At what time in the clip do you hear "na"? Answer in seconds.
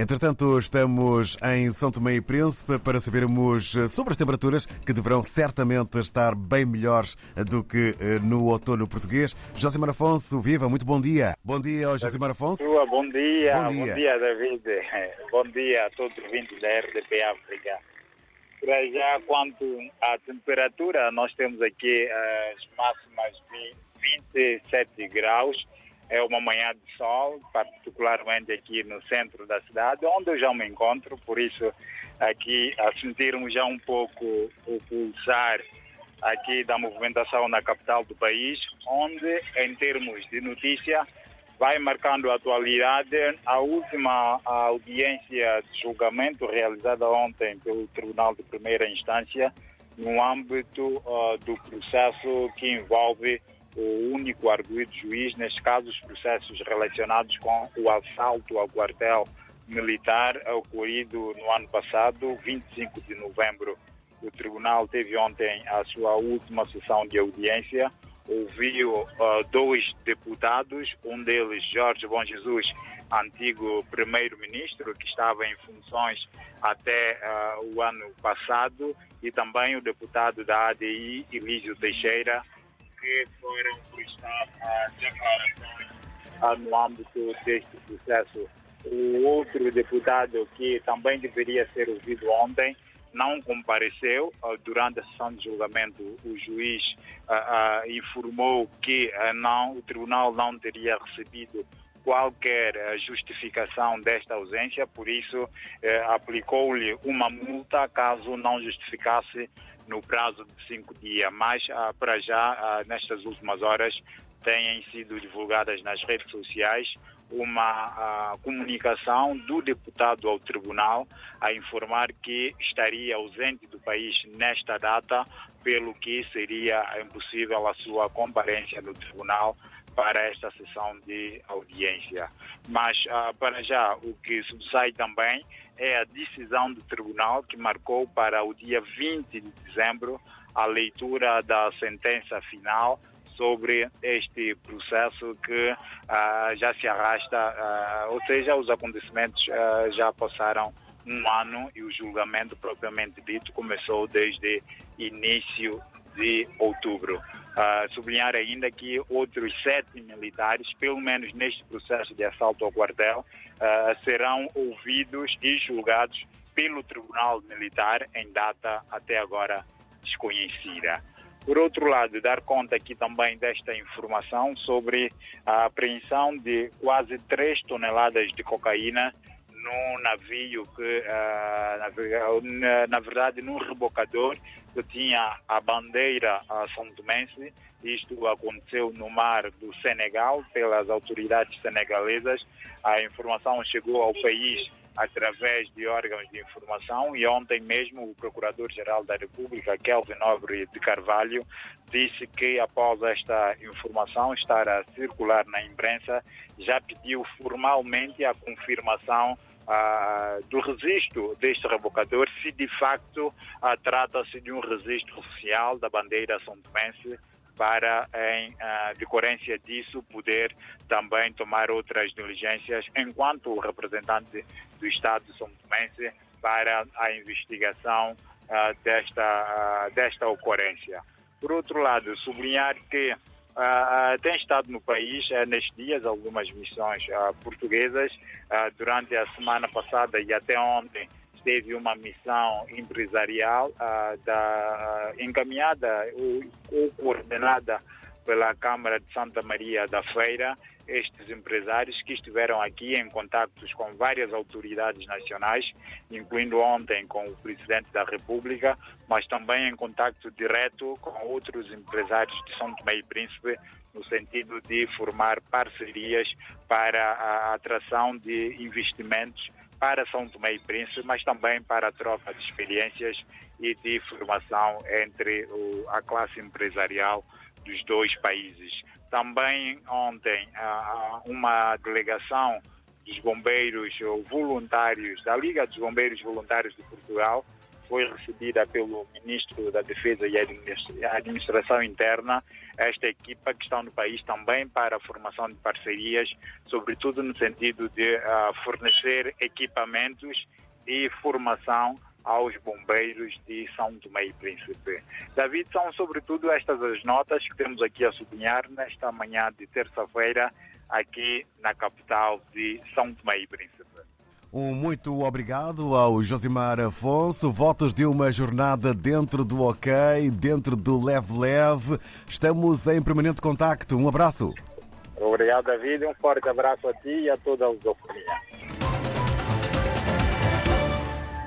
37.48-37.62, 182.42-182.86, 182.86-183.00, 205.46-205.62, 311.60-311.74